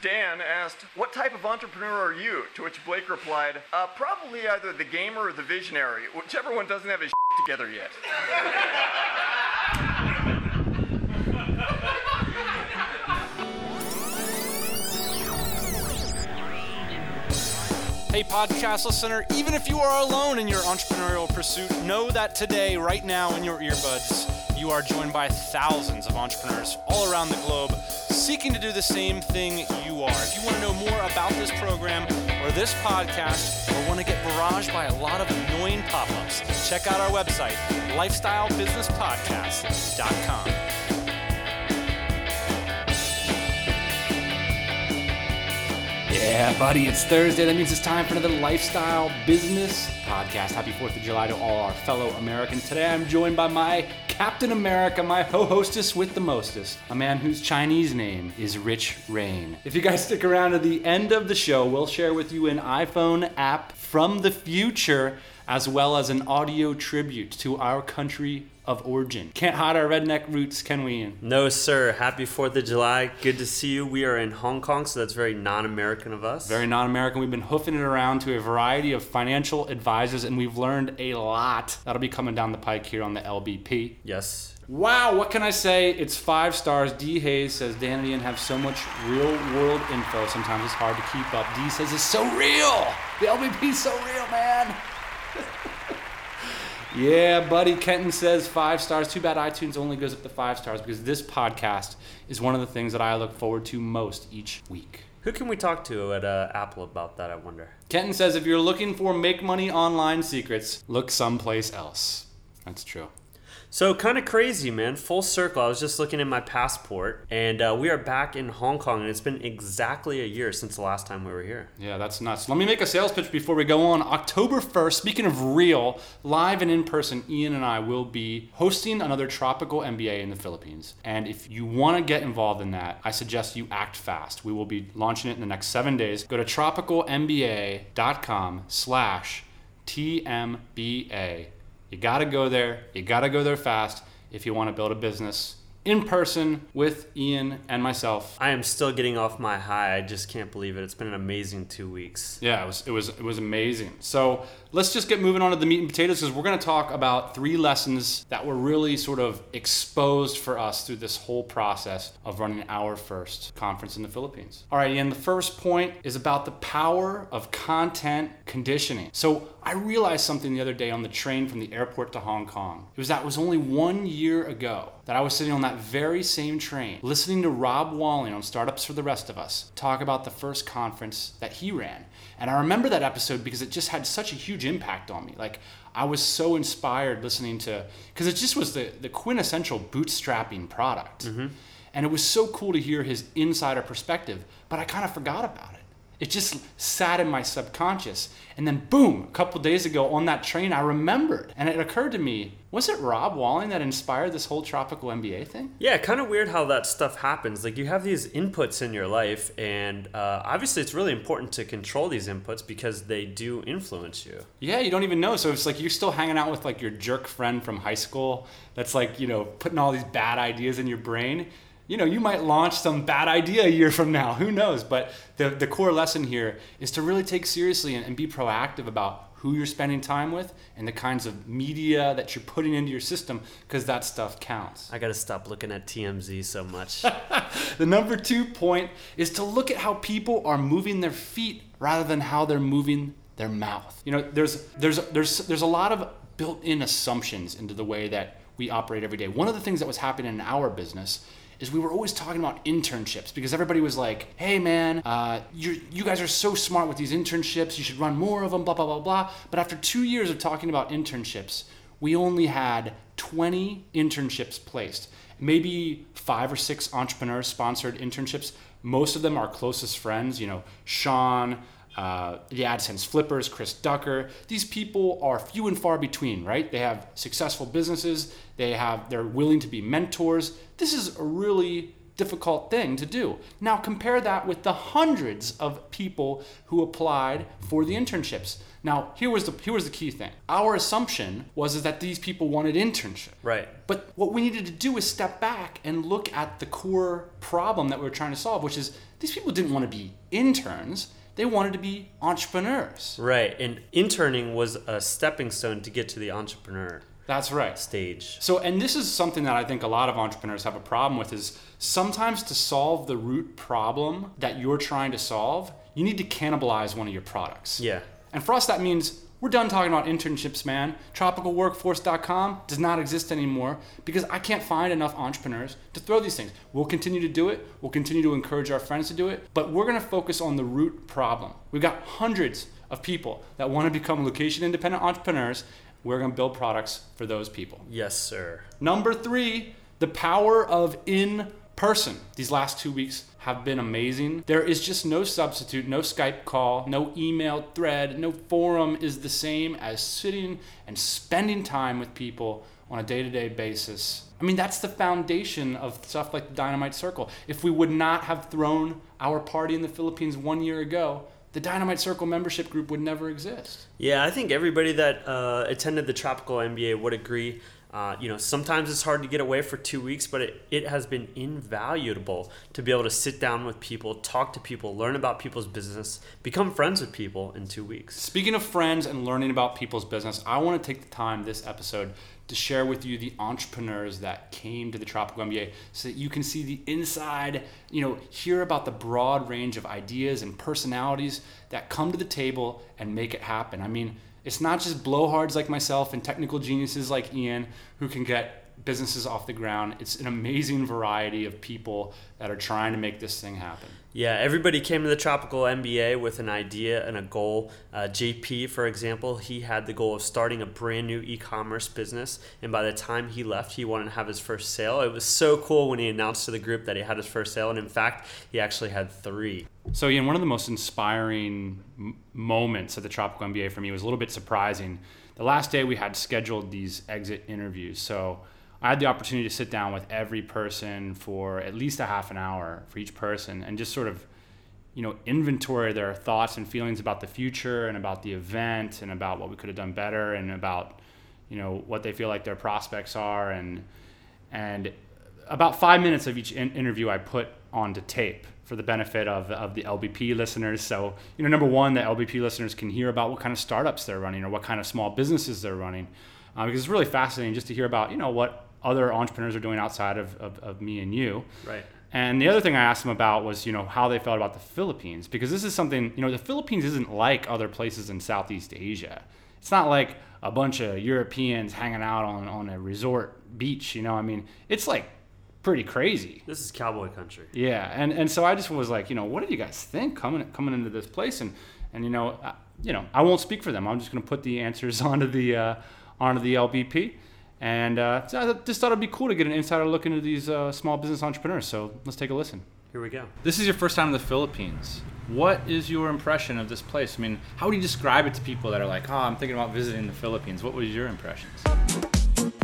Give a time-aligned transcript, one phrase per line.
[0.00, 2.44] Dan asked, What type of entrepreneur are you?
[2.54, 6.88] To which Blake replied, uh, Probably either the gamer or the visionary, whichever one doesn't
[6.88, 7.10] have his
[7.44, 7.90] together yet.
[18.12, 22.76] Hey, podcast listener, even if you are alone in your entrepreneurial pursuit, know that today,
[22.76, 27.36] right now, in your earbuds, you are joined by thousands of entrepreneurs all around the
[27.46, 30.10] globe seeking to do the same thing you are.
[30.10, 32.02] If you want to know more about this program
[32.42, 36.42] or this podcast, or want to get barraged by a lot of annoying pop ups,
[36.68, 37.54] check out our website,
[37.96, 40.67] lifestylebusinesspodcast.com.
[46.18, 47.44] Yeah, buddy, it's Thursday.
[47.44, 50.50] That means it's time for another lifestyle business podcast.
[50.50, 52.68] Happy 4th of July to all our fellow Americans.
[52.68, 57.18] Today I'm joined by my Captain America, my ho hostess with the mostest, a man
[57.18, 59.58] whose Chinese name is Rich Rain.
[59.64, 62.48] If you guys stick around to the end of the show, we'll share with you
[62.48, 68.46] an iPhone app from the future as well as an audio tribute to our country
[68.66, 69.30] of origin.
[69.32, 71.18] Can't hide our redneck roots, can we, Ian?
[71.22, 71.92] No, sir.
[71.92, 73.10] Happy 4th of July.
[73.22, 73.86] Good to see you.
[73.86, 76.46] We are in Hong Kong, so that's very non American of us.
[76.46, 77.20] Very non American.
[77.20, 81.14] We've been hoofing it around to a variety of financial advisors, and we've learned a
[81.14, 81.78] lot.
[81.86, 83.94] That'll be coming down the pike here on the LBP.
[84.04, 84.54] Yes.
[84.68, 85.92] Wow, what can I say?
[85.92, 86.92] It's five stars.
[86.92, 90.26] D Hayes says Dan and Ian have so much real world info.
[90.26, 91.46] Sometimes it's hard to keep up.
[91.56, 92.86] D says it's so real.
[93.20, 94.76] The LBP's so real, man.
[96.98, 97.76] Yeah, buddy.
[97.76, 99.06] Kenton says five stars.
[99.06, 101.94] Too bad iTunes only goes up to five stars because this podcast
[102.28, 105.04] is one of the things that I look forward to most each week.
[105.20, 107.70] Who can we talk to at uh, Apple about that, I wonder?
[107.88, 112.26] Kenton says if you're looking for make money online secrets, look someplace else.
[112.64, 113.06] That's true.
[113.70, 114.96] So kind of crazy, man.
[114.96, 115.60] Full circle.
[115.60, 119.02] I was just looking at my passport, and uh, we are back in Hong Kong,
[119.02, 121.68] and it's been exactly a year since the last time we were here.
[121.78, 122.48] Yeah, that's nuts.
[122.48, 124.00] Let me make a sales pitch before we go on.
[124.00, 129.02] October 1st, speaking of real, live and in person, Ian and I will be hosting
[129.02, 130.94] another tropical MBA in the Philippines.
[131.04, 134.46] And if you want to get involved in that, I suggest you act fast.
[134.46, 136.24] We will be launching it in the next seven days.
[136.24, 139.44] Go to tropicalmba.com slash
[139.86, 141.48] TMBA
[141.90, 142.84] you got to go there.
[142.94, 145.57] You got to go there fast if you want to build a business
[145.88, 148.36] in person with Ian and myself.
[148.38, 149.96] I am still getting off my high.
[149.96, 150.82] I just can't believe it.
[150.82, 152.38] It's been an amazing two weeks.
[152.42, 153.94] Yeah, it was it was it was amazing.
[154.00, 156.64] So let's just get moving on to the meat and potatoes because we're going to
[156.64, 161.42] talk about three lessons that were really sort of exposed for us through this whole
[161.42, 164.64] process of running our first conference in the Philippines.
[164.70, 165.08] All right, Ian.
[165.08, 169.08] The first point is about the power of content conditioning.
[169.12, 172.46] So I realized something the other day on the train from the airport to Hong
[172.46, 172.88] Kong.
[172.94, 175.76] It was that it was only one year ago that I was sitting on that
[175.76, 180.02] very same train listening to Rob Walling on Startups for the Rest of Us talk
[180.02, 182.04] about the first conference that he ran.
[182.38, 185.34] And I remember that episode because it just had such a huge impact on me.
[185.38, 185.60] Like,
[185.94, 191.24] I was so inspired listening to, because it just was the, the quintessential bootstrapping product.
[191.24, 191.46] Mm-hmm.
[191.94, 195.42] And it was so cool to hear his insider perspective, but I kind of forgot
[195.42, 195.77] about it.
[196.20, 198.30] It just sat in my subconscious.
[198.56, 201.52] And then, boom, a couple days ago on that train, I remembered.
[201.56, 205.48] And it occurred to me was it Rob Walling that inspired this whole tropical MBA
[205.48, 205.74] thing?
[205.78, 207.64] Yeah, kind of weird how that stuff happens.
[207.64, 211.64] Like, you have these inputs in your life, and uh, obviously, it's really important to
[211.64, 214.44] control these inputs because they do influence you.
[214.60, 215.36] Yeah, you don't even know.
[215.36, 218.46] So it's like you're still hanging out with like your jerk friend from high school
[218.74, 221.46] that's like, you know, putting all these bad ideas in your brain
[221.88, 224.34] you know, you might launch some bad idea a year from now.
[224.34, 224.84] Who knows?
[224.84, 228.86] But the, the core lesson here is to really take seriously and, and be proactive
[228.86, 232.90] about who you're spending time with and the kinds of media that you're putting into
[232.90, 234.92] your system because that stuff counts.
[234.92, 237.02] I got to stop looking at TMZ so much.
[237.78, 242.06] the number two point is to look at how people are moving their feet rather
[242.06, 244.02] than how they're moving their mouth.
[244.04, 248.40] You know, there's there's there's there's a lot of built-in assumptions into the way that
[248.56, 249.28] we operate every day.
[249.28, 251.24] One of the things that was happening in our business
[251.60, 255.80] is we were always talking about internships because everybody was like, hey man, uh, you
[255.90, 258.74] you guys are so smart with these internships, you should run more of them, blah,
[258.74, 259.30] blah, blah, blah.
[259.50, 261.64] But after two years of talking about internships,
[262.00, 265.08] we only had 20 internships placed.
[265.40, 268.52] Maybe five or six entrepreneur sponsored internships.
[268.82, 271.58] Most of them are closest friends, you know, Sean,
[271.98, 274.28] uh, the AdSense flippers, Chris Ducker.
[274.46, 276.70] These people are few and far between, right?
[276.70, 278.32] They have successful businesses.
[278.56, 280.56] They have they're willing to be mentors.
[280.76, 283.38] This is a really difficult thing to do.
[283.60, 288.58] Now compare that with the hundreds of people who applied for the internships.
[288.84, 290.30] Now, here was the here was the key thing.
[290.48, 293.34] Our assumption was is that these people wanted internship.
[293.42, 293.68] Right.
[293.88, 297.88] But what we needed to do is step back and look at the core problem
[297.88, 301.08] that we were trying to solve, which is these people didn't want to be interns.
[301.38, 303.16] They wanted to be entrepreneurs.
[303.16, 303.54] Right.
[303.60, 307.78] And interning was a stepping stone to get to the entrepreneur That's right.
[307.78, 308.38] stage.
[308.40, 311.16] So, and this is something that I think a lot of entrepreneurs have a problem
[311.16, 316.18] with is sometimes to solve the root problem that you're trying to solve, you need
[316.18, 317.78] to cannibalize one of your products.
[317.78, 318.00] Yeah.
[318.32, 320.96] And for us, that means we're done talking about internships, man.
[321.14, 326.50] Tropicalworkforce.com does not exist anymore because I can't find enough entrepreneurs to throw these things.
[326.72, 327.66] We'll continue to do it.
[327.80, 330.56] We'll continue to encourage our friends to do it, but we're going to focus on
[330.56, 331.52] the root problem.
[331.70, 335.64] We've got hundreds of people that want to become location independent entrepreneurs.
[336.02, 337.80] We're going to build products for those people.
[337.88, 338.62] Yes, sir.
[338.80, 342.18] Number three, the power of in person.
[342.34, 344.42] These last two weeks have been amazing.
[344.46, 349.28] There is just no substitute, no Skype call, no email thread, no forum is the
[349.28, 350.58] same as sitting
[350.88, 354.24] and spending time with people on a day to day basis.
[354.40, 357.30] I mean, that's the foundation of stuff like the Dynamite Circle.
[357.46, 361.60] If we would not have thrown our party in the Philippines one year ago, the
[361.60, 363.86] Dynamite Circle membership group would never exist.
[363.98, 367.60] Yeah, I think everybody that uh, attended the Tropical MBA would agree.
[367.90, 370.88] Uh, you know, sometimes it's hard to get away for two weeks, but it, it
[370.88, 375.16] has been invaluable to be able to sit down with people, talk to people, learn
[375.16, 378.20] about people's business, become friends with people in two weeks.
[378.20, 381.66] Speaking of friends and learning about people's business, I want to take the time this
[381.66, 382.12] episode
[382.48, 386.28] to share with you the entrepreneurs that came to the Tropical MBA so that you
[386.28, 391.40] can see the inside, you know, hear about the broad range of ideas and personalities
[391.70, 393.80] that come to the table and make it happen.
[393.80, 394.16] I mean,
[394.48, 397.66] it's not just blowhards like myself and technical geniuses like Ian
[397.98, 399.96] who can get businesses off the ground.
[399.98, 403.88] It's an amazing variety of people that are trying to make this thing happen.
[404.12, 407.70] Yeah, everybody came to the Tropical MBA with an idea and a goal.
[407.92, 411.88] Uh, JP, for example, he had the goal of starting a brand new e commerce
[411.88, 412.40] business.
[412.62, 415.02] And by the time he left, he wanted to have his first sale.
[415.02, 417.52] It was so cool when he announced to the group that he had his first
[417.52, 417.70] sale.
[417.70, 419.66] And in fact, he actually had three.
[419.92, 423.92] So, Ian, one of the most inspiring m- moments at the Tropical MBA for me
[423.92, 424.98] was a little bit surprising.
[425.36, 428.00] The last day we had scheduled these exit interviews.
[428.00, 428.40] So,
[428.80, 432.30] I had the opportunity to sit down with every person for at least a half
[432.30, 434.24] an hour for each person and just sort of,
[434.94, 439.10] you know, inventory their thoughts and feelings about the future and about the event and
[439.10, 441.00] about what we could have done better and about,
[441.48, 443.82] you know, what they feel like their prospects are and
[444.52, 444.92] and
[445.48, 449.50] about five minutes of each in- interview I put onto tape for the benefit of,
[449.50, 450.82] of the LBP listeners.
[450.82, 454.04] So, you know, number one, the LBP listeners can hear about what kind of startups
[454.04, 456.06] they're running or what kind of small businesses they're running.
[456.54, 459.60] Uh, because it's really fascinating just to hear about, you know, what other entrepreneurs are
[459.60, 461.44] doing outside of, of, of me and you.
[461.66, 461.84] Right.
[462.12, 464.54] And the other thing I asked them about was, you know, how they felt about
[464.54, 468.18] the Philippines, because this is something, you know, the Philippines isn't like other places in
[468.20, 469.22] Southeast Asia.
[469.58, 474.02] It's not like a bunch of Europeans hanging out on, on a resort beach, you
[474.02, 475.04] know, I mean, it's like
[475.62, 476.42] pretty crazy.
[476.46, 477.46] This is cowboy country.
[477.52, 480.16] Yeah, and, and so I just was like, you know, what do you guys think
[480.16, 481.40] coming coming into this place?
[481.42, 481.52] And
[481.92, 483.86] and you know, I, you know, I won't speak for them.
[483.86, 485.74] I'm just going to put the answers onto the uh,
[486.20, 487.14] onto the LBP,
[487.60, 490.20] and uh, so I just thought it'd be cool to get an insider look into
[490.20, 491.66] these uh, small business entrepreneurs.
[491.66, 492.62] So let's take a listen.
[492.92, 493.26] Here we go.
[493.42, 495.02] This is your first time in the Philippines.
[495.28, 497.18] What is your impression of this place?
[497.18, 499.56] I mean, how would you describe it to people that are like, oh, I'm thinking
[499.56, 500.62] about visiting the Philippines?
[500.62, 501.62] What was your impressions?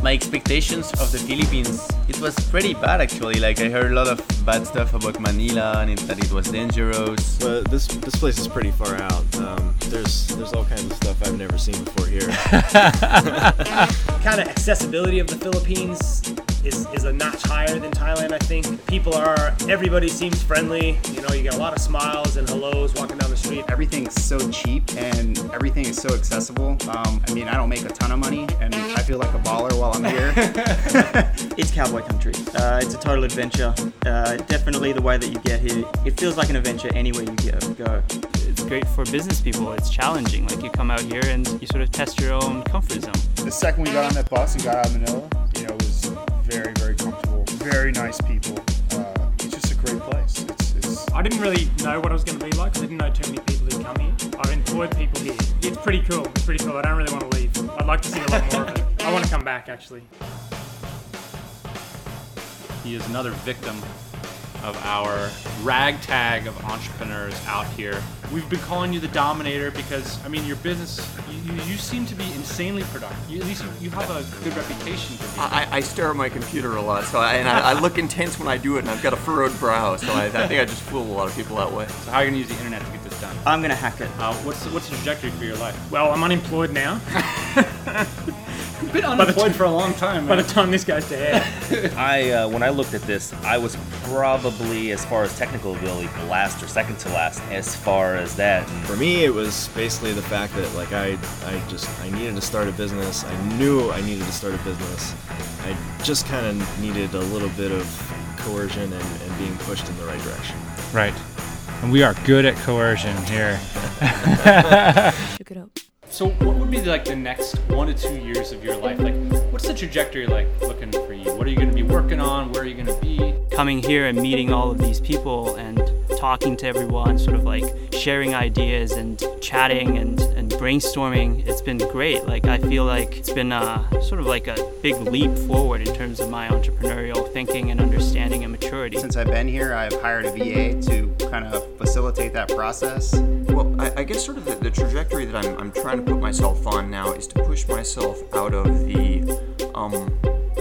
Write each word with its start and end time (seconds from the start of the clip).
My 0.05 0.13
expectations 0.13 0.93
of 1.01 1.11
the 1.13 1.19
Philippines, 1.19 1.89
it 2.09 2.21
was 2.21 2.35
pretty 2.51 2.75
bad 2.75 3.01
actually. 3.01 3.41
Like 3.41 3.59
I 3.61 3.71
heard 3.71 3.91
a 3.91 3.95
lot 3.95 4.07
of 4.07 4.21
bad 4.45 4.67
stuff 4.67 4.93
about 4.93 5.19
Manila 5.19 5.81
and 5.81 5.91
it, 5.91 5.99
that 6.01 6.23
it 6.23 6.31
was 6.31 6.51
dangerous. 6.51 7.39
But 7.39 7.71
this 7.71 7.87
this 7.87 8.15
place 8.15 8.39
is 8.39 8.47
pretty 8.47 8.71
far 8.71 8.97
out. 8.97 9.25
Um, 9.37 9.75
there's 9.89 10.29
there's 10.37 10.53
all 10.53 10.67
kinds 10.67 10.85
of 10.85 10.93
stuff 10.93 11.17
I've 11.27 11.39
never 11.39 11.57
seen 11.57 11.83
before 11.85 12.07
here. 12.07 12.29
kind 14.29 14.41
of 14.43 14.49
accessibility 14.49 15.21
of 15.21 15.27
the 15.27 15.39
Philippines 15.41 16.21
is, 16.65 16.87
is 16.95 17.05
a 17.05 17.13
notch 17.13 17.43
higher 17.43 17.79
than 17.79 17.91
Thailand, 17.91 18.33
I 18.33 18.39
think. 18.39 18.87
People 18.87 19.15
are, 19.15 19.55
everybody 19.69 20.09
seems 20.09 20.43
friendly. 20.43 20.99
You 21.13 21.23
know, 21.23 21.35
you 21.35 21.43
get 21.43 21.55
a 21.55 21.59
lot 21.59 21.75
of 21.75 21.81
smiles 21.81 22.37
and 22.37 22.49
hellos 22.49 22.95
walking 22.95 23.19
down 23.19 23.31
the 23.31 23.37
street. 23.37 23.65
Everything's 23.69 24.15
so 24.23 24.39
cheap 24.51 24.83
and 24.97 25.39
everything 25.53 25.87
is 25.87 25.97
so 25.97 26.15
accessible. 26.15 26.77
Um, 26.89 27.23
I 27.29 27.35
mean, 27.35 27.49
I 27.49 27.55
don't 27.55 27.69
make 27.69 27.85
a 27.85 27.89
ton 27.89 28.13
of 28.13 28.19
money 28.19 28.47
and 28.61 28.75
I 28.75 29.03
feel 29.03 29.19
like 29.19 29.35
a 29.35 29.39
baller 29.39 29.73
while 29.79 29.93
I'm 29.93 30.05
here. 30.05 30.33
it's 31.59 31.71
cowboy 31.71 32.03
country. 32.03 32.33
Uh, 32.55 32.81
it's 32.83 32.95
a 32.95 32.99
total 32.99 33.25
adventure. 33.25 33.75
Uh, 34.07 34.37
definitely 34.37 34.93
the 34.93 35.03
way 35.03 35.17
that 35.19 35.29
you 35.29 35.39
get 35.41 35.61
here. 35.61 35.85
It 36.05 36.19
feels 36.19 36.37
like 36.37 36.51
an 36.51 36.57
adventure 36.57 36.91
anywhere 36.95 37.25
you 37.25 37.75
go. 37.75 38.03
It's 38.35 38.65
great 38.65 38.87
for 38.89 39.05
business 39.07 39.41
people. 39.41 39.73
It's 39.73 39.91
challenging. 39.91 40.47
Like 40.49 40.63
you 40.63 40.71
come 40.71 40.91
out 40.91 41.01
here 41.01 41.23
and 41.27 41.47
you 41.61 41.67
sort 41.67 41.83
of 41.83 41.91
test 41.91 42.21
your 42.21 42.33
own 42.33 42.63
comfort 42.63 43.03
zone. 43.03 43.45
The 43.45 43.51
second 43.51 43.85
we 43.85 43.93
got 43.93 44.07
on 44.07 44.15
that 44.15 44.31
bus 44.31 44.55
and 44.55 44.65
got 44.65 44.77
out 44.77 44.87
of 44.87 45.01
Manila, 45.01 45.29
very, 46.55 46.73
very 46.75 46.95
comfortable. 46.95 47.43
Very 47.65 47.91
nice 47.91 48.21
people. 48.21 48.57
Uh, 48.93 49.31
it's 49.39 49.49
just 49.49 49.73
a 49.73 49.75
great 49.75 50.01
place. 50.03 50.45
It's, 50.49 50.75
it's 50.77 51.13
I 51.13 51.21
didn't 51.21 51.41
really 51.41 51.69
know 51.83 51.99
what 51.99 52.13
it 52.13 52.13
was 52.13 52.23
going 52.23 52.39
to 52.39 52.45
be 52.45 52.53
like 52.57 52.77
I 52.77 52.83
didn't 52.83 52.99
know 52.99 53.11
too 53.11 53.33
many 53.33 53.43
people 53.43 53.67
who 53.67 53.83
come 53.83 53.97
here. 53.97 54.15
I've 54.39 54.53
employed 54.53 54.97
people 54.97 55.21
here. 55.21 55.37
It's 55.63 55.77
pretty 55.79 56.03
cool. 56.03 56.25
It's 56.27 56.45
pretty 56.45 56.65
cool. 56.65 56.77
I 56.77 56.83
don't 56.83 56.97
really 56.97 57.13
want 57.13 57.29
to 57.29 57.37
leave. 57.37 57.71
I'd 57.71 57.87
like 57.87 58.03
to 58.03 58.09
see 58.09 58.21
a 58.21 58.27
lot 58.29 58.53
more 58.53 58.63
of 58.63 58.77
it. 58.77 58.85
I 59.03 59.13
want 59.13 59.25
to 59.25 59.31
come 59.31 59.43
back 59.43 59.69
actually. 59.69 60.03
He 62.85 62.95
is 62.95 63.05
another 63.09 63.31
victim 63.31 63.77
of 64.63 64.79
our 64.85 65.31
ragtag 65.65 66.47
of 66.47 66.57
entrepreneurs 66.65 67.35
out 67.47 67.67
here 67.73 68.01
we've 68.35 68.49
been 68.49 68.61
calling 68.61 68.93
you 68.93 68.99
the 68.99 69.09
Dominator 69.09 69.71
because 69.71 70.23
I 70.25 70.29
mean 70.29 70.45
your 70.45 70.57
business, 70.57 70.99
you, 71.45 71.53
you, 71.53 71.63
you 71.63 71.77
seem 71.77 72.07
to 72.07 72.15
be 72.15 72.25
insanely 72.33 72.83
productive. 72.85 73.31
You, 73.31 73.41
at 73.41 73.47
least 73.47 73.63
you, 73.63 73.71
you 73.81 73.91
have 73.91 74.11
a 74.11 74.45
good 74.45 74.57
reputation 74.57 75.17
for 75.17 75.37
being. 75.37 75.53
I, 75.53 75.69
I 75.71 75.81
stare 75.81 76.11
at 76.11 76.17
my 76.17 76.29
computer 76.29 76.77
a 76.77 76.83
lot, 76.83 77.05
so 77.05 77.19
I, 77.19 77.35
and 77.35 77.49
I, 77.49 77.71
I 77.71 77.73
look 77.75 77.99
intense 77.99 78.39
when 78.39 78.49
I 78.49 78.57
do 78.57 78.77
it, 78.77 78.81
and 78.81 78.91
I've 78.91 79.03
got 79.03 79.13
a 79.13 79.17
furrowed 79.17 79.57
brow, 79.59 79.97
so 79.97 80.13
I, 80.13 80.27
I 80.27 80.47
think 80.49 80.61
I 80.61 80.65
just 80.65 80.83
fool 80.83 81.03
a 81.03 81.15
lot 81.15 81.29
of 81.29 81.37
people 81.37 81.57
that 81.57 81.73
way. 81.73 81.87
So 81.87 82.11
how 82.11 82.19
are 82.19 82.25
you 82.25 82.31
gonna 82.31 82.39
use 82.39 82.49
the 82.49 82.57
internet 82.57 82.85
to 82.85 82.91
get 82.93 83.05
this 83.05 83.21
done? 83.21 83.37
I'm 83.47 83.63
gonna 83.63 83.75
hack 83.75 84.01
it. 84.01 84.11
Uh, 84.19 84.35
what's 84.37 84.65
what's 84.67 84.89
the 84.89 84.97
trajectory 84.97 85.31
for 85.31 85.45
your 85.45 85.57
life? 85.57 85.79
Well, 85.91 86.13
I'm 86.13 86.23
unemployed 86.23 86.73
now. 86.73 87.01
You've 88.85 88.93
been 88.93 89.05
unemployed 89.07 89.55
for 89.55 89.65
a 89.65 89.71
long 89.71 89.95
time. 89.95 90.29
By 90.29 90.37
the 90.37 90.43
time 90.43 90.71
this 90.71 90.85
guy's 90.85 91.09
dead. 91.09 91.43
I 91.97 92.33
uh, 92.33 92.49
when 92.49 92.63
I 92.63 92.69
looked 92.69 92.93
at 92.93 93.01
this, 93.03 93.33
I 93.43 93.57
was 93.57 93.79
probably 94.03 94.93
as 94.93 95.07
far 95.07 95.23
as 95.23 95.35
technical 95.39 95.75
ability, 95.75 96.09
the 96.19 96.27
last 96.27 96.63
or 96.63 96.69
second 96.69 96.99
to 96.99 97.09
last. 97.09 97.41
As 97.45 97.75
far 97.75 98.17
as 98.17 98.37
that, 98.37 98.69
For 98.85 98.95
me, 98.95 99.25
it 99.25 99.33
was 99.33 99.69
basically 99.69 100.13
the 100.13 100.21
fact 100.21 100.55
that 100.57 100.71
like 100.75 100.93
I, 100.93 101.19
I 101.47 101.63
just 101.67 101.89
I 102.01 102.11
needed 102.11 102.35
to 102.35 102.43
start 102.43 102.69
a 102.69 102.73
business. 102.73 103.25
I 103.25 103.57
knew 103.57 103.91
I 103.91 104.03
needed 104.03 104.27
to 104.27 104.33
start 104.33 104.53
a 104.53 104.59
business. 104.59 105.15
I 105.63 105.75
just 106.03 106.27
kind 106.27 106.45
of 106.45 106.81
needed 106.81 107.15
a 107.15 107.21
little 107.21 107.49
bit 107.57 107.73
of 107.73 107.87
coercion 108.41 108.93
and, 108.93 109.23
and 109.23 109.39
being 109.39 109.57
pushed 109.61 109.89
in 109.89 109.97
the 109.97 110.05
right 110.05 110.21
direction. 110.21 110.57
Right. 110.93 111.15
And 111.81 111.91
we 111.91 112.03
are 112.03 112.13
good 112.27 112.45
at 112.45 112.55
coercion 112.57 113.17
here. 113.25 113.59
Shook 115.39 115.53
it 115.53 115.57
up. 115.57 115.71
So 116.15 116.29
what 116.29 116.55
would 116.59 116.71
be 116.71 116.81
like 116.81 117.05
the 117.05 117.17
next 117.17 117.57
one 117.71 117.89
to 117.89 117.93
two 117.93 118.15
years 118.15 118.53
of 118.53 118.63
your 118.63 118.77
life? 118.77 119.01
Like, 119.01 119.17
what's 119.51 119.67
the 119.67 119.75
trajectory 119.75 120.29
like 120.29 120.47
looking 120.61 120.93
for 120.93 121.13
you? 121.13 121.35
What 121.35 121.45
are 121.45 121.51
you 121.51 121.57
gonna 121.57 121.73
be 121.73 121.83
working 121.83 122.21
on? 122.21 122.53
Where 122.53 122.63
are 122.63 122.67
you 122.67 122.77
gonna 122.77 122.97
be? 123.01 123.35
Coming 123.51 123.83
here 123.83 124.07
and 124.07 124.23
meeting 124.23 124.53
all 124.53 124.71
of 124.71 124.79
these 124.79 125.01
people 125.01 125.57
and 125.57 125.83
talking 126.17 126.57
to 126.59 126.69
everyone, 126.69 127.19
sort 127.19 127.35
of 127.35 127.43
like 127.43 127.65
sharing 127.93 128.33
ideas 128.33 128.93
and 128.93 129.21
chatting 129.41 129.99
and, 129.99 130.21
and 130.21 130.53
brainstorming, 130.53 131.45
it's 131.49 131.61
been 131.61 131.79
great. 131.79 132.25
Like, 132.27 132.47
I 132.47 132.59
feel 132.59 132.85
like 132.85 133.17
it's 133.17 133.33
been 133.33 133.51
uh, 133.51 134.01
sort 134.01 134.21
of 134.21 134.27
like 134.27 134.47
a 134.47 134.73
big 134.83 134.95
leap 135.01 135.37
forward 135.49 135.81
in 135.81 135.93
terms 135.97 136.21
of 136.21 136.31
my 136.31 136.47
entrepreneurial 136.47 137.29
thinking 137.33 137.73
and 137.73 137.81
understanding 137.81 138.45
and 138.45 138.53
maturity. 138.53 138.99
Since 138.99 139.17
I've 139.17 139.33
been 139.33 139.49
here, 139.49 139.75
I've 139.75 140.01
hired 140.01 140.27
a 140.27 140.31
VA 140.31 140.81
to 140.83 141.13
kind 141.29 141.45
of 141.45 141.77
facilitate 141.77 142.33
that 142.35 142.51
process. 142.51 143.13
Well, 143.55 143.73
I, 143.81 144.01
I 144.01 144.03
guess 144.03 144.25
sort 144.25 144.37
of 144.37 144.47
the, 144.47 144.57
the 144.57 144.71
trajectory 144.71 145.27
that 145.27 145.37
I'm, 145.37 145.57
I'm 145.59 145.71
trying 145.71 145.99
to 145.99 146.03
put 146.03 146.21
myself 146.21 146.67
on 146.67 146.91
now 146.91 147.13
is 147.13 147.29
to 147.29 147.43
push 147.45 147.69
myself 147.69 148.21
out 148.35 148.53
of 148.53 148.67
the 148.85 149.23
um, 149.77 149.93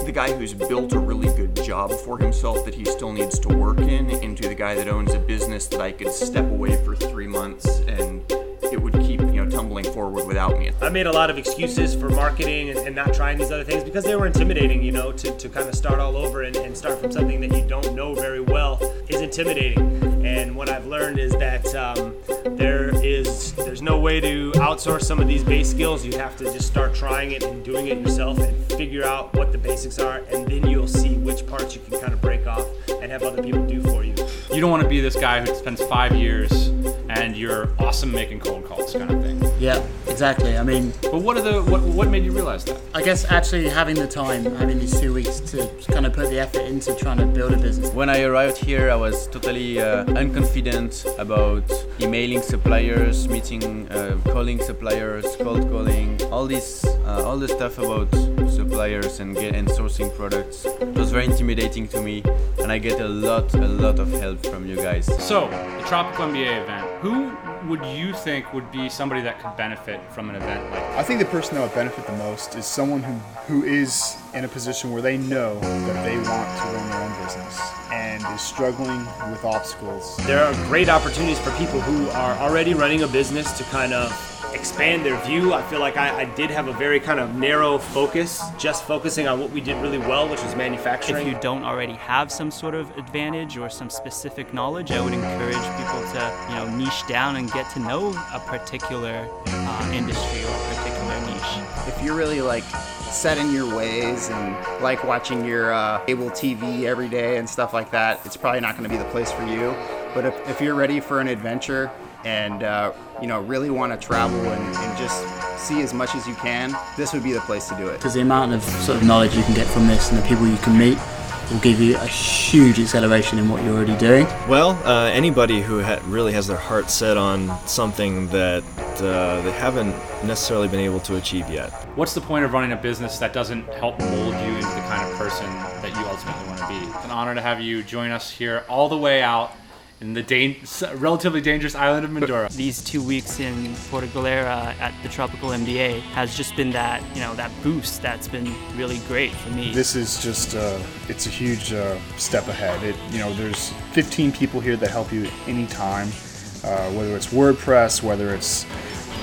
the 0.06 0.12
guy 0.12 0.32
who's 0.32 0.54
built 0.54 0.94
a 0.94 1.00
really 1.00 1.36
good 1.36 1.56
job 1.56 1.92
for 1.92 2.20
himself 2.20 2.64
that 2.66 2.76
he 2.76 2.86
still 2.86 3.12
needs 3.12 3.40
to 3.40 3.48
work 3.48 3.80
in 3.80 4.12
into 4.12 4.48
the 4.48 4.54
guy 4.54 4.76
that 4.76 4.88
owns 4.88 5.12
a 5.16 5.18
business 5.18 5.66
that 5.68 5.82
I 5.82 5.92
could 5.92 6.12
step 6.12 6.46
away 6.46 6.76
for 6.86 6.96
three 6.96 7.26
months 7.26 7.80
and 7.88 8.24
it 8.72 8.80
would 8.80 8.94
keep 9.02 9.22
you 9.22 9.44
know 9.44 9.50
tumbling 9.50 9.86
forward 9.86 10.28
without 10.28 10.60
me. 10.60 10.70
I 10.80 10.90
made 10.90 11.08
a 11.08 11.12
lot 11.12 11.32
of 11.32 11.40
excuses 11.40 11.96
for 11.96 12.10
marketing 12.10 12.70
and, 12.70 12.78
and 12.78 12.96
not 12.96 13.12
trying 13.12 13.40
these 13.40 13.52
other 13.52 13.64
things 13.64 13.84
because 13.84 14.04
they 14.04 14.16
were 14.16 14.28
intimidating, 14.28 14.84
you 14.84 14.92
know, 14.92 15.12
to, 15.14 15.36
to 15.36 15.50
kind 15.50 15.68
of 15.68 15.74
start 15.74 16.00
all 16.00 16.16
over 16.16 16.44
and, 16.44 16.56
and 16.58 16.78
start 16.78 17.00
from 17.00 17.12
something 17.12 17.42
that 17.42 17.58
you 17.58 17.68
don't 17.68 17.96
know 17.96 18.14
very 18.14 18.42
well 18.42 18.78
is 19.10 19.20
intimidating. 19.20 20.13
And 20.24 20.56
what 20.56 20.70
I've 20.70 20.86
learned 20.86 21.20
is 21.20 21.34
that 21.34 21.66
um, 21.76 22.16
there 22.56 22.90
is 23.04 23.54
there's 23.54 23.82
no 23.82 24.00
way 24.00 24.22
to 24.22 24.52
outsource 24.54 25.04
some 25.04 25.20
of 25.20 25.28
these 25.28 25.44
base 25.44 25.70
skills. 25.70 26.06
You 26.06 26.18
have 26.18 26.38
to 26.38 26.46
just 26.46 26.68
start 26.68 26.96
trying 26.96 27.32
it 27.32 27.44
and 27.44 27.64
doing 27.64 27.88
it 27.88 28.00
yourself 28.00 28.40
and 28.40 28.56
figure 28.72 29.04
out 29.04 29.34
what 29.34 29.52
the 29.52 29.58
basics 29.58 30.00
are, 30.00 30.20
and 30.32 30.48
then 30.48 30.68
you'll 30.68 30.88
see 30.88 31.16
which 31.16 31.46
parts 31.46 31.76
you 31.76 31.82
can 31.82 32.00
kind 32.00 32.14
of 32.14 32.22
break 32.22 32.48
off 32.48 32.66
and 33.02 33.12
have 33.12 33.24
other 33.24 33.44
people 33.44 33.66
do 33.66 33.82
for 33.82 34.04
you. 34.04 34.16
You 34.54 34.62
don't 34.62 34.72
want 34.72 34.84
to 34.84 34.90
be 34.90 35.02
this 35.02 35.16
guy 35.16 35.42
who 35.42 35.54
spends 35.56 35.82
five 35.84 36.16
years 36.16 36.68
and 37.10 37.36
you're 37.36 37.70
awesome 37.80 38.12
making 38.12 38.40
cold 38.40 38.66
calls 38.66 38.94
kind 38.94 39.12
of 39.12 39.22
thing. 39.22 39.53
Yeah, 39.64 39.82
exactly. 40.10 40.58
I 40.58 40.64
mean, 40.64 40.92
But 41.04 41.22
what 41.22 41.38
are 41.38 41.42
the 41.42 41.64
what 41.64 41.82
what 41.84 42.10
made 42.10 42.26
you 42.26 42.34
realize 42.34 42.66
that? 42.66 42.82
I 42.94 43.02
guess 43.02 43.24
actually 43.32 43.70
having 43.70 43.96
the 43.96 44.08
time, 44.08 44.44
having 44.58 44.78
these 44.78 45.00
two 45.00 45.14
weeks 45.14 45.40
to 45.52 45.70
kind 45.88 46.06
of 46.06 46.12
put 46.12 46.30
the 46.32 46.40
effort 46.42 46.66
into 46.66 46.94
trying 46.96 47.20
to 47.20 47.26
build 47.26 47.54
a 47.54 47.58
business. 47.58 47.90
When 47.92 48.10
I 48.10 48.24
arrived 48.24 48.58
here, 48.58 48.92
I 48.92 48.96
was 48.96 49.26
totally 49.28 49.80
uh, 49.80 50.04
unconfident 50.22 50.94
about 51.18 51.64
emailing 52.02 52.42
suppliers, 52.42 53.30
meeting, 53.30 53.88
uh, 53.90 54.18
calling 54.34 54.60
suppliers, 54.62 55.38
cold 55.38 55.70
calling, 55.70 56.22
all 56.30 56.46
this, 56.46 56.84
uh, 57.06 57.26
all 57.26 57.38
the 57.38 57.48
stuff 57.48 57.78
about 57.78 58.12
suppliers 58.52 59.22
and 59.22 59.34
get 59.34 59.56
and 59.56 59.70
sourcing 59.70 60.14
products. 60.18 60.66
It 60.66 60.94
was 60.96 61.12
very 61.14 61.24
intimidating 61.24 61.88
to 61.88 62.02
me, 62.02 62.22
and 62.60 62.70
I 62.70 62.80
get 62.80 63.00
a 63.00 63.08
lot, 63.08 63.54
a 63.54 63.70
lot 63.84 64.00
of 64.00 64.12
help 64.12 64.46
from 64.46 64.68
you 64.68 64.76
guys. 64.76 65.06
So, 65.24 65.48
the 65.48 65.86
Tropical 65.88 66.26
MBA 66.26 66.64
event. 66.64 66.84
Who 67.02 67.32
would 67.68 67.86
you 67.86 68.14
think 68.14 68.54
would 68.54 68.72
be 68.72 68.90
somebody 68.90 69.22
that 69.22 69.40
could 69.42 69.56
benefit 69.56 70.00
from 70.12 70.30
an 70.30 70.36
event 70.36 70.70
like 70.72 70.84
I 70.98 71.04
think 71.04 71.20
the 71.20 71.26
person 71.26 71.56
that 71.56 71.62
would 71.62 71.74
benefit 71.74 72.06
the 72.06 72.18
most 72.18 72.56
is 72.56 72.66
someone 72.66 73.02
who, 73.02 73.14
who 73.48 73.64
is 73.64 74.18
in 74.34 74.46
a 74.46 74.48
position 74.48 74.92
where 74.92 75.02
they 75.02 75.18
know 75.18 75.60
that 75.60 76.04
they 76.04 76.18
want 76.18 76.58
to 76.60 76.66
run 76.66 76.90
their 76.90 77.02
own 77.02 77.24
business 77.24 77.60
and 77.92 78.24
is 78.36 78.42
struggling 78.42 79.00
with 79.32 79.44
obstacles. 79.44 80.18
There 80.26 80.44
are 80.44 80.54
great 80.68 80.90
opportunities 80.90 81.40
for 81.40 81.52
people 81.52 81.82
who 81.82 82.10
are 82.10 82.36
already 82.38 82.74
running 82.74 83.04
a 83.04 83.08
business 83.08 83.52
to 83.58 83.64
kind 83.66 83.94
of 83.94 84.12
expand 84.54 85.06
their 85.06 85.20
view. 85.26 85.54
I 85.54 85.62
feel 85.64 85.80
like 85.80 85.98
I, 85.98 86.22
I 86.22 86.26
did 86.36 86.50
have 86.50 86.68
a 86.68 86.74
very 86.74 87.00
kind 87.00 87.20
of 87.20 87.36
narrow 87.36 87.78
focus, 87.78 88.42
just 88.58 88.86
focusing 88.86 89.28
on 89.28 89.40
what 89.40 89.52
we 89.52 89.62
did 89.62 89.82
really 89.82 89.98
well, 89.98 90.30
which 90.30 90.42
was 90.44 90.56
manufacturing. 90.56 91.28
If 91.28 91.34
you 91.34 91.40
don't 91.40 91.64
already 91.64 91.94
have 91.94 92.32
some 92.32 92.52
sort 92.52 92.76
of 92.76 92.96
advantage 92.98 93.58
or 93.58 93.70
some 93.70 93.90
specific 93.90 94.54
knowledge, 94.54 94.92
I 94.92 95.02
would 95.02 95.14
encourage 95.14 95.56
people 95.56 96.02
to, 96.14 96.48
you 96.50 96.56
know, 96.56 96.78
niche 96.78 97.08
down 97.08 97.36
and 97.36 97.52
get 97.52 97.70
to 97.72 97.80
know 97.80 98.10
a 98.34 98.40
particular 98.40 99.28
uh, 99.48 99.92
industry 99.94 100.44
or 100.44 100.50
a 100.50 100.76
particular 100.76 101.20
niche. 101.28 101.88
If 101.88 102.02
you're 102.04 102.16
really 102.16 102.42
like 102.42 102.64
set 103.14 103.38
in 103.38 103.52
your 103.54 103.76
ways 103.76 104.30
and 104.30 104.82
like 104.82 105.04
watching 105.04 105.46
your 105.46 105.74
uh, 105.74 106.00
cable 106.06 106.30
TV 106.30 106.84
every 106.84 107.08
day 107.08 107.38
and 107.38 107.50
stuff 107.50 107.74
like 107.74 107.92
that, 107.92 108.20
it's 108.26 108.38
probably 108.38 108.62
not 108.62 108.78
going 108.78 108.90
to 108.90 108.90
be 108.90 108.98
the 108.98 109.10
place 109.10 109.32
for 109.32 109.46
you. 109.46 109.76
But 110.14 110.26
if, 110.26 110.50
if 110.50 110.62
you're 110.62 110.76
ready 110.76 111.00
for 111.00 111.20
an 111.20 111.28
adventure 111.28 111.92
and 112.26 112.64
uh, 112.64 112.94
you 113.22 113.28
know 113.28 113.42
really 113.42 113.70
want 113.70 113.92
to 113.94 114.08
travel 114.08 114.40
and, 114.40 114.76
and 114.76 114.98
just 114.98 115.24
see 115.58 115.82
as 115.82 115.94
much 115.94 116.14
as 116.16 116.28
you 116.28 116.36
can, 116.36 116.76
this 116.98 117.14
would 117.14 117.24
be 117.24 117.32
the 117.32 117.42
place 117.42 117.70
to 117.70 117.76
do 117.76 117.88
it. 117.88 117.98
Because 117.98 118.14
the 118.14 118.22
amount 118.22 118.54
of 118.54 118.64
sort 118.64 118.98
of 118.98 119.04
knowledge 119.04 119.36
you 119.36 119.44
can 119.44 119.54
get 119.54 119.68
from 119.68 119.88
this 119.88 120.12
and 120.12 120.22
the 120.22 120.28
people 120.28 120.48
you 120.48 120.58
can 120.58 120.78
meet 120.78 120.98
will 121.52 121.60
give 121.60 121.80
you 121.80 121.96
a 121.98 122.08
huge 122.08 122.80
acceleration 122.80 123.38
in 123.38 123.50
what 123.50 123.64
you're 123.64 123.76
already 123.76 123.98
doing. 123.98 124.26
Well, 124.48 124.72
uh, 124.86 125.10
anybody 125.10 125.62
who 125.62 125.82
ha- 125.82 126.02
really 126.06 126.34
has 126.34 126.48
their 126.48 126.58
heart 126.58 126.90
set 126.90 127.18
on 127.18 127.58
something 127.68 128.28
that 128.30 128.64
uh, 128.98 129.42
they 129.42 129.52
haven't 129.52 129.92
necessarily 130.26 130.68
been 130.68 130.80
able 130.80 131.00
to 131.02 131.18
achieve 131.18 131.50
yet. 131.50 131.72
What's 131.96 132.14
the 132.14 132.22
point 132.22 132.46
of 132.46 132.54
running 132.54 132.72
a 132.72 132.78
business 132.78 133.18
that 133.20 133.34
doesn't 133.34 133.66
help 133.74 134.00
mold 134.00 134.34
you 134.34 134.54
into 134.56 134.68
the 134.68 134.86
kind 134.88 135.10
of 135.10 135.18
person 135.18 135.46
that 135.46 135.92
you 135.96 136.06
ultimately 136.08 136.48
want 136.48 136.60
to 136.60 136.68
be? 136.68 136.76
It's 136.96 137.06
an 137.06 137.12
honor 137.12 137.36
to 137.36 137.42
have 137.42 137.60
you 137.60 137.84
join 137.84 138.12
us 138.12 138.32
here 138.32 138.64
all 138.70 138.90
the 138.90 138.98
way 138.98 139.22
out 139.22 139.52
in 140.02 140.14
the 140.14 140.24
dan- 140.24 140.56
relatively 140.96 141.42
dangerous 141.42 141.76
island 141.76 142.06
of 142.06 142.12
Mindoro. 142.12 142.52
These 142.52 142.84
two 142.84 143.02
weeks 143.02 143.40
in 143.40 143.74
Puerto 143.90 144.08
Galera 144.08 144.76
at 144.80 144.94
the 145.04 145.10
Tropical 145.10 145.50
MBA 145.50 146.02
has 146.02 146.36
just 146.36 146.56
been 146.56 146.72
that, 146.72 147.02
you 147.16 147.22
know, 147.22 147.34
that 147.36 147.52
boost 147.64 148.02
that's 148.02 148.28
been 148.28 148.54
really 148.76 149.00
great 149.08 149.32
for 149.32 149.50
me. 149.52 149.74
This 149.74 149.96
is 149.96 150.22
just 150.22 150.56
uh, 150.56 150.80
it's 151.08 151.26
a 151.26 151.30
huge 151.30 151.74
uh, 151.74 151.98
step 152.18 152.48
ahead. 152.48 152.84
It 152.84 152.96
you 153.12 153.20
know 153.20 153.34
there's 153.34 153.70
15 153.94 154.32
people 154.32 154.60
here 154.60 154.76
that 154.76 154.90
help 154.90 155.12
you 155.14 155.30
anytime, 155.48 156.08
uh, 156.64 156.92
whether 156.92 157.16
it's 157.16 157.28
WordPress, 157.28 158.04
whether 158.04 158.34
it's 158.34 158.66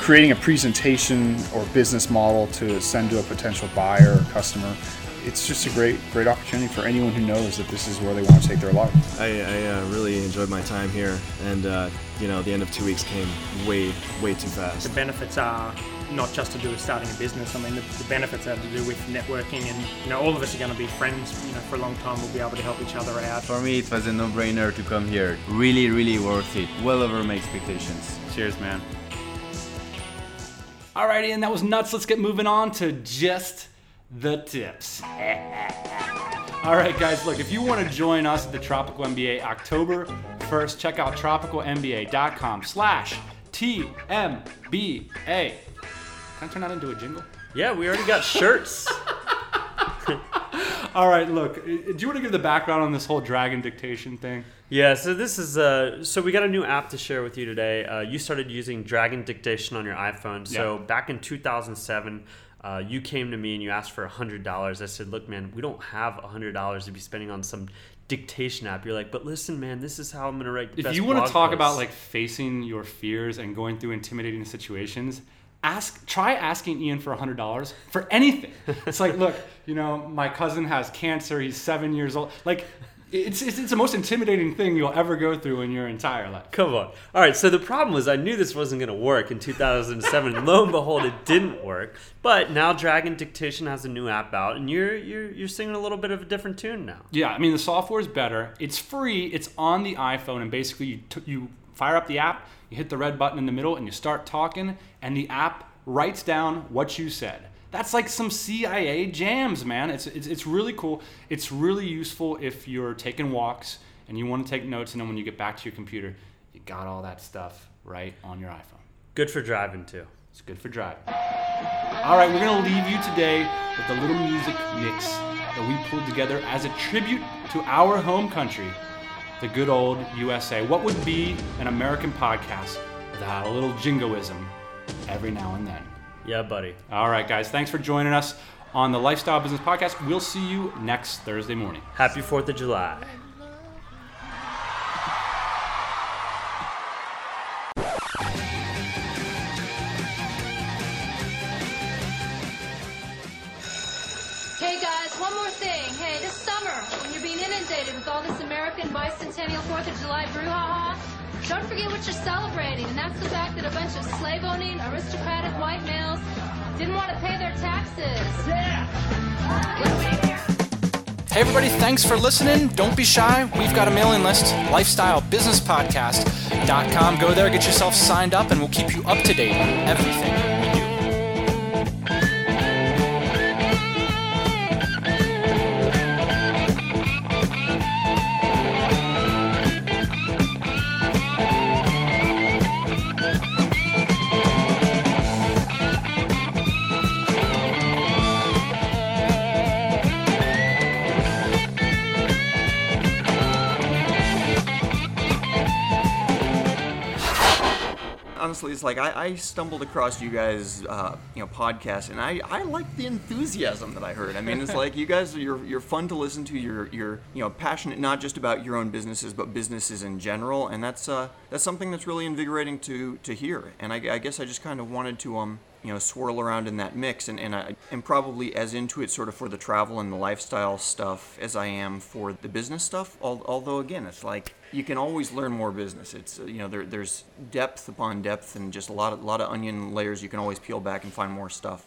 creating 0.01 0.31
a 0.33 0.37
presentation 0.37 1.37
or 1.55 1.65
business 1.75 2.09
model 2.09 2.47
to 2.49 2.81
send 2.81 3.11
to 3.11 3.21
a 3.21 3.23
potential 3.25 3.69
buyer 3.75 4.15
or 4.15 4.33
customer. 4.33 4.75
It's 5.25 5.47
just 5.47 5.67
a 5.67 5.71
great 5.71 5.99
great 6.13 6.27
opportunity 6.27 6.73
for 6.73 6.83
anyone 6.83 7.13
who 7.13 7.27
knows 7.27 7.57
that 7.59 7.69
this 7.69 7.87
is 7.89 8.01
where 8.01 8.15
they 8.15 8.23
want 8.23 8.43
to 8.43 8.49
take 8.49 8.59
their 8.59 8.73
life. 8.73 9.21
I, 9.21 9.41
I 9.41 9.67
uh, 9.67 9.85
really 9.89 10.25
enjoyed 10.25 10.49
my 10.49 10.63
time 10.63 10.89
here, 10.91 11.19
and 11.45 11.67
uh, 11.67 11.91
you 12.21 12.29
know 12.29 12.43
the 12.43 12.53
end 12.53 12.63
of 12.63 12.71
two 12.73 12.85
weeks 12.85 13.03
came 13.05 13.29
way 13.67 13.93
way 14.23 14.35
too 14.35 14.49
fast. 14.49 14.89
The 14.89 14.95
benefits 14.95 15.37
are 15.39 15.75
not 16.13 16.33
just 16.33 16.53
to 16.53 16.59
do 16.59 16.71
with 16.71 16.81
starting 16.81 17.09
a 17.09 17.15
business. 17.15 17.55
I 17.55 17.61
mean, 17.61 17.75
the, 17.75 17.83
the 17.83 18.05
benefits 18.09 18.47
are 18.47 18.57
to 18.57 18.69
do 18.71 18.85
with 18.85 18.99
networking, 19.09 19.63
and 19.71 19.87
you 20.03 20.11
know, 20.11 20.21
all 20.21 20.35
of 20.35 20.43
us 20.43 20.55
are 20.55 20.59
going 20.59 20.73
to 20.73 20.79
be 20.79 20.87
friends. 20.87 21.47
You 21.47 21.55
know, 21.55 21.61
for 21.61 21.77
a 21.77 21.79
long 21.79 21.95
time, 21.97 22.21
we'll 22.21 22.33
be 22.33 22.41
able 22.41 22.57
to 22.57 22.63
help 22.63 22.81
each 22.81 22.97
other 22.97 23.19
out. 23.21 23.45
For 23.45 23.61
me, 23.61 23.81
it 23.81 23.91
was 23.91 24.07
a 24.07 24.13
no-brainer 24.13 24.75
to 24.75 24.83
come 24.83 25.07
here. 25.07 25.39
Really, 25.49 25.91
really 25.91 26.19
worth 26.19 26.57
it. 26.57 26.69
Well 26.83 27.03
over 27.03 27.23
my 27.23 27.37
expectations. 27.37 28.19
Cheers, 28.35 28.59
man. 28.61 28.81
Alrighty, 30.97 31.33
and 31.33 31.43
that 31.43 31.51
was 31.53 31.63
nuts. 31.63 31.93
Let's 31.93 32.07
get 32.07 32.19
moving 32.19 32.47
on 32.47 32.73
to 32.73 32.93
just 32.93 33.69
the 34.19 34.39
tips. 34.39 35.03
All 36.63 36.77
right, 36.77 36.97
guys, 36.99 37.25
look, 37.25 37.39
if 37.39 37.51
you 37.51 37.63
want 37.63 37.87
to 37.87 37.95
join 37.95 38.27
us 38.27 38.45
at 38.47 38.53
the 38.53 38.59
Tropical 38.59 39.05
MBA 39.07 39.43
October 39.43 40.05
1st, 40.41 40.79
check 40.79 40.99
out 40.99 41.17
tropicalmba.com 41.17 42.63
slash 42.65 43.17
TMBA. 43.53 44.45
Can 45.25 45.55
I 46.43 46.47
turn 46.53 46.61
that 46.63 46.71
into 46.71 46.91
a 46.91 46.95
jingle? 46.97 47.23
Yeah, 47.55 47.73
we 47.73 47.89
already 47.89 48.05
got 48.07 48.23
shirts. 48.23 48.87
All 50.95 51.09
right, 51.09 51.31
look. 51.31 51.65
Do 51.65 51.71
you 51.99 52.07
want 52.09 52.17
to 52.17 52.21
give 52.23 52.33
the 52.33 52.39
background 52.39 52.83
on 52.83 52.93
this 52.93 53.07
whole 53.07 53.21
dragon 53.21 53.61
dictation 53.61 54.19
thing? 54.19 54.45
Yeah, 54.69 54.95
so 54.95 55.15
this 55.15 55.39
is 55.39 55.57
uh, 55.57 56.03
so 56.05 56.21
we 56.21 56.31
got 56.33 56.43
a 56.43 56.49
new 56.49 56.65
app 56.65 56.91
to 56.91 56.99
share 56.99 57.23
with 57.23 57.39
you 57.39 57.45
today. 57.45 57.85
Uh, 57.85 58.01
you 58.01 58.19
started 58.19 58.51
using 58.51 58.83
Dragon 58.83 59.25
Dictation 59.25 59.77
on 59.77 59.85
your 59.85 59.95
iPhone. 59.95 60.47
So 60.47 60.77
Yeah. 60.79 60.85
back 60.85 61.09
in 61.11 61.21
2007, 61.21 62.25
uh, 62.63 62.83
you 62.87 63.01
came 63.01 63.31
to 63.31 63.37
me 63.37 63.55
and 63.55 63.63
you 63.63 63.71
asked 63.71 63.93
for 63.93 64.07
hundred 64.07 64.43
dollars. 64.43 64.83
I 64.83 64.87
said, 64.87 65.09
"Look, 65.09 65.29
man, 65.29 65.53
we 65.55 65.63
don't 65.63 65.83
have 65.83 66.15
hundred 66.15 66.53
dollars 66.53 66.85
to 66.87 66.91
be 66.91 67.01
spending 67.01 67.31
on 67.31 67.43
some 67.43 67.69
dictation 68.09 68.67
app." 68.67 68.85
You're 68.85 68.95
like, 68.95 69.11
"But 69.11 69.25
listen, 69.25 69.59
man, 69.59 69.81
this 69.81 69.99
is 69.99 70.13
how 70.13 70.29
I'm 70.29 70.39
gonna 70.39 70.53
write." 70.53 70.77
the 70.77 70.89
If 70.89 70.95
you 70.95 71.05
want 71.05 71.27
to 71.27 71.33
talk 71.33 71.53
about 71.53 71.77
like 71.77 71.91
facing 71.91 72.63
your 72.63 72.85
fears 72.85 73.39
and 73.39 73.57
going 73.57 73.79
through 73.79 73.93
intimidating 73.93 74.45
situations, 74.45 75.23
ask 75.63 76.07
try 76.07 76.35
asking 76.35 76.83
Ian 76.83 77.01
for 77.01 77.15
hundred 77.15 77.37
dollars 77.37 77.73
for 77.91 78.07
anything. 78.11 78.53
it's 78.87 79.01
like, 79.01 79.17
look, 79.19 79.35
you 79.65 79.75
know, 79.75 80.07
my 80.09 80.29
cousin 80.29 80.65
has 80.67 80.91
cancer. 80.91 81.41
He's 81.41 81.57
seven 81.57 81.95
years 81.95 82.15
old. 82.17 82.31
Like, 82.45 82.67
it's 83.13 83.43
it's, 83.43 83.59
it's 83.59 83.71
the 83.71 83.77
most 83.77 83.95
intimidating 83.95 84.55
thing 84.55 84.77
you'll 84.77 84.93
ever 84.93 85.17
go 85.17 85.37
through 85.39 85.63
in 85.63 85.73
your 85.73 85.89
entire 85.89 86.31
life. 86.31 86.51
Come 86.51 86.75
on. 86.75 86.93
All 87.15 87.21
right, 87.21 87.37
so 87.37 87.51
the 87.51 87.59
problem 87.59 87.95
was 87.95 88.09
I 88.09 88.17
knew 88.17 88.37
this 88.37 88.55
wasn't 88.55 88.81
going 88.81 88.89
to 88.89 88.95
work 88.95 89.31
in 89.31 89.39
2007. 89.39 90.45
Lo 90.45 90.63
and 90.63 90.73
behold, 90.73 91.05
it 91.05 91.25
didn't 91.25 91.65
work. 91.65 91.97
But 92.23 92.51
now 92.51 92.73
Dragon 92.73 93.17
Dictation 93.17 93.67
has 93.67 93.85
a 93.85 93.89
new 93.89 94.09
app 94.09 94.33
out, 94.35 94.57
and 94.57 94.71
you're 94.71 94.97
you're 94.97 95.31
you're 95.31 95.49
singing 95.49 95.75
a 95.75 95.79
little 95.79 95.99
bit 95.99 96.11
of 96.11 96.23
a 96.23 96.25
different 96.25 96.59
tune 96.59 96.87
now. 96.87 97.01
Yeah, 97.11 97.29
I 97.29 97.39
mean 97.39 97.53
the 97.53 97.59
software 97.59 98.01
is 98.01 98.09
better. 98.09 98.55
It's 98.59 98.79
free. 98.79 99.27
It's 99.27 99.51
on 99.59 99.83
the 99.83 99.97
iPhone, 99.97 100.43
and 100.43 100.51
basically 100.51 100.87
you 100.87 101.01
t- 101.09 101.23
you 101.27 101.49
fire 101.75 101.97
up 101.97 102.07
the 102.07 102.19
app, 102.19 102.47
you 102.69 102.77
hit 102.77 102.91
the 102.91 102.99
red 102.99 103.19
button 103.19 103.39
in 103.39 103.47
the 103.47 103.53
middle, 103.53 103.77
and 103.77 103.87
you 103.87 103.93
start 103.93 104.27
talking, 104.27 104.77
and 105.03 105.17
the 105.17 105.29
app 105.29 105.73
writes 105.87 106.23
down 106.23 106.67
what 106.69 106.99
you 106.99 107.11
said. 107.11 107.47
That's 107.71 107.95
like 107.95 108.09
some 108.09 108.31
CIA 108.31 109.07
jams, 109.07 109.65
man. 109.65 109.91
It's, 109.91 110.07
it's 110.07 110.27
it's 110.27 110.47
really 110.47 110.73
cool. 110.73 111.03
It's 111.29 111.53
really 111.53 111.87
useful 111.87 112.39
if 112.41 112.67
you're 112.67 112.95
taking 112.95 113.31
walks 113.31 113.79
and 114.09 114.19
you 114.19 114.27
want 114.27 114.45
to 114.45 114.51
take 114.51 114.65
notes, 114.65 114.93
and 114.93 115.01
then 115.01 115.09
when 115.09 115.17
you 115.17 115.23
get 115.23 115.39
back 115.39 115.57
to 115.59 115.65
your 115.65 115.75
computer, 115.75 116.15
you 116.53 116.61
got 116.67 116.87
all 116.87 117.03
that 117.03 117.21
stuff 117.21 117.69
right 117.85 118.13
on 118.25 118.41
your 118.41 118.51
iPhone. 118.51 118.83
Good 119.15 119.31
for 119.31 119.41
driving 119.41 119.85
too. 119.85 120.05
It's 120.33 120.41
good 120.41 120.59
for 120.59 120.69
driving. 120.69 121.03
All 121.07 122.17
right, 122.17 122.29
we're 122.29 122.41
gonna 122.41 122.67
leave 122.67 122.89
you 122.89 123.01
today 123.03 123.49
with 123.77 123.99
a 123.99 124.01
little 124.01 124.19
music 124.19 124.55
mix 124.77 125.09
that 125.09 125.69
we 125.69 125.91
pulled 125.91 126.09
together 126.09 126.39
as 126.47 126.65
a 126.65 126.69
tribute 126.71 127.21
to 127.53 127.61
our 127.63 127.99
home 127.99 128.29
country, 128.29 128.69
the 129.41 129.49
good 129.49 129.69
old 129.69 129.99
USA. 130.17 130.67
What 130.67 130.83
would 130.83 131.05
be 131.05 131.37
an 131.59 131.67
American 131.67 132.13
podcast 132.13 132.79
without 133.13 133.47
a 133.47 133.51
little 133.51 133.77
jingoism 133.79 134.49
every 135.09 135.31
now 135.31 135.55
and 135.55 135.67
then? 135.67 135.90
Yeah, 136.27 136.43
buddy. 136.43 136.75
All 136.93 137.09
right, 137.09 137.27
guys, 137.27 137.51
thanks 137.51 137.71
for 137.71 137.79
joining 137.79 138.13
us 138.13 138.35
on 138.75 138.93
the 138.93 138.99
Lifestyle 139.01 139.41
Business 139.41 139.61
Podcast. 139.61 140.07
We'll 140.07 140.21
see 140.21 140.47
you 140.49 140.73
next 140.81 141.19
Thursday 141.21 141.55
morning. 141.55 141.83
Happy 141.95 142.21
4th 142.21 142.49
of 142.49 142.57
July. 142.57 143.03
Hey 154.59 154.79
guys, 154.81 155.15
one 155.19 155.33
more 155.35 155.49
thing. 155.49 155.89
Hey, 155.95 156.19
this 156.21 156.33
summer, 156.35 156.71
when 157.03 157.13
you're 157.13 157.23
being 157.23 157.39
inundated 157.39 157.95
with 157.95 158.07
all 158.09 158.23
this 158.23 158.39
American 158.41 158.91
bicentennial 158.91 159.63
4th 159.73 159.89
of 159.91 159.99
July 160.01 160.25
brouhaha, 160.27 160.90
don't 161.51 161.67
forget 161.67 161.91
what 161.91 162.07
you're 162.07 162.15
celebrating, 162.15 162.87
and 162.87 162.97
that's 162.97 163.19
the 163.19 163.29
fact 163.29 163.57
that 163.57 163.65
a 163.65 163.71
bunch 163.71 163.97
of 163.97 164.05
slave 164.21 164.45
owning, 164.45 164.81
aristocratic 164.81 165.51
white 165.59 165.83
males 165.83 166.21
didn't 166.79 166.95
want 166.95 167.11
to 167.11 167.17
pay 167.17 167.37
their 167.39 167.51
taxes. 167.57 168.47
Yeah! 168.47 168.87
Hey, 171.33 171.41
everybody, 171.41 171.69
thanks 171.69 172.05
for 172.05 172.17
listening. 172.17 172.69
Don't 172.69 172.97
be 172.97 173.03
shy. 173.03 173.51
We've 173.59 173.75
got 173.75 173.89
a 173.89 173.91
mailing 173.91 174.23
list, 174.23 174.55
lifestylebusinesspodcast.com. 174.71 177.19
Go 177.19 177.35
there, 177.35 177.51
get 177.51 177.67
yourself 177.67 177.97
signed 177.97 178.33
up, 178.33 178.53
and 178.53 178.61
we'll 178.61 178.69
keep 178.69 178.95
you 178.95 179.03
up 179.03 179.25
to 179.25 179.35
date 179.35 179.57
on 179.57 179.69
everything 179.89 180.50
honestly, 208.61 208.73
it's 208.73 208.83
like 208.83 208.99
I, 208.99 209.25
I 209.25 209.35
stumbled 209.37 209.83
across 209.83 210.21
you 210.21 210.29
guys, 210.29 210.85
uh, 210.87 211.17
you 211.35 211.41
know, 211.41 211.47
podcast, 211.47 212.11
and 212.11 212.21
I, 212.21 212.41
I 212.45 212.63
like 212.65 212.95
the 212.97 213.07
enthusiasm 213.07 213.95
that 213.95 214.05
I 214.05 214.13
heard. 214.13 214.37
I 214.37 214.43
mean, 214.43 214.61
it's 214.61 214.75
like 214.85 214.97
you 214.97 215.07
guys, 215.07 215.35
you're 215.35 215.65
you're 215.65 215.81
fun 215.81 216.09
to 216.09 216.15
listen 216.15 216.45
to. 216.47 216.59
You're 216.59 216.89
you're 216.89 217.21
you 217.33 217.43
know 217.43 217.51
passionate 217.51 217.99
not 217.99 218.21
just 218.21 218.37
about 218.37 218.65
your 218.65 218.77
own 218.77 218.91
businesses, 218.91 219.33
but 219.33 219.55
businesses 219.55 220.03
in 220.03 220.19
general, 220.19 220.69
and 220.69 220.85
that's 220.85 221.09
uh 221.09 221.29
that's 221.49 221.65
something 221.65 221.91
that's 221.91 222.07
really 222.07 222.27
invigorating 222.27 222.79
to 222.81 223.19
to 223.23 223.35
hear. 223.35 223.73
And 223.79 223.93
I, 223.93 223.97
I 224.15 224.19
guess 224.19 224.39
I 224.41 224.45
just 224.45 224.63
kind 224.63 224.81
of 224.81 224.91
wanted 224.91 225.19
to 225.21 225.39
um 225.39 225.61
you 225.83 225.93
know 225.93 225.99
swirl 225.99 226.41
around 226.41 226.69
in 226.69 226.77
that 226.79 226.97
mix, 226.97 227.29
and 227.29 227.41
and 227.41 227.55
I 227.55 227.77
am 227.91 228.03
probably 228.03 228.55
as 228.55 228.75
into 228.75 229.03
it 229.03 229.11
sort 229.11 229.29
of 229.29 229.35
for 229.35 229.49
the 229.49 229.57
travel 229.57 230.01
and 230.01 230.13
the 230.13 230.17
lifestyle 230.17 230.79
stuff 230.79 231.39
as 231.41 231.57
I 231.57 231.67
am 231.67 232.01
for 232.01 232.33
the 232.33 232.49
business 232.49 232.83
stuff. 232.83 233.17
Although 233.23 233.79
again, 233.79 234.07
it's 234.07 234.25
like 234.25 234.55
you 234.73 234.85
can 234.85 234.99
always 234.99 235.33
learn 235.33 235.53
more 235.53 235.73
business. 235.73 236.15
It's 236.15 236.39
you 236.39 236.59
know 236.59 236.69
there, 236.69 236.87
there's 236.87 237.25
depth 237.51 237.89
upon 237.89 238.23
depth 238.23 238.57
and 238.57 238.73
just 238.73 238.89
a 238.89 238.93
lot 238.93 239.13
of 239.13 239.25
lot 239.25 239.41
of 239.41 239.51
onion 239.51 239.95
layers 239.95 240.23
you 240.23 240.29
can 240.29 240.39
always 240.39 240.59
peel 240.59 240.81
back 240.81 241.05
and 241.05 241.13
find 241.13 241.33
more 241.33 241.51
stuff. 241.51 241.87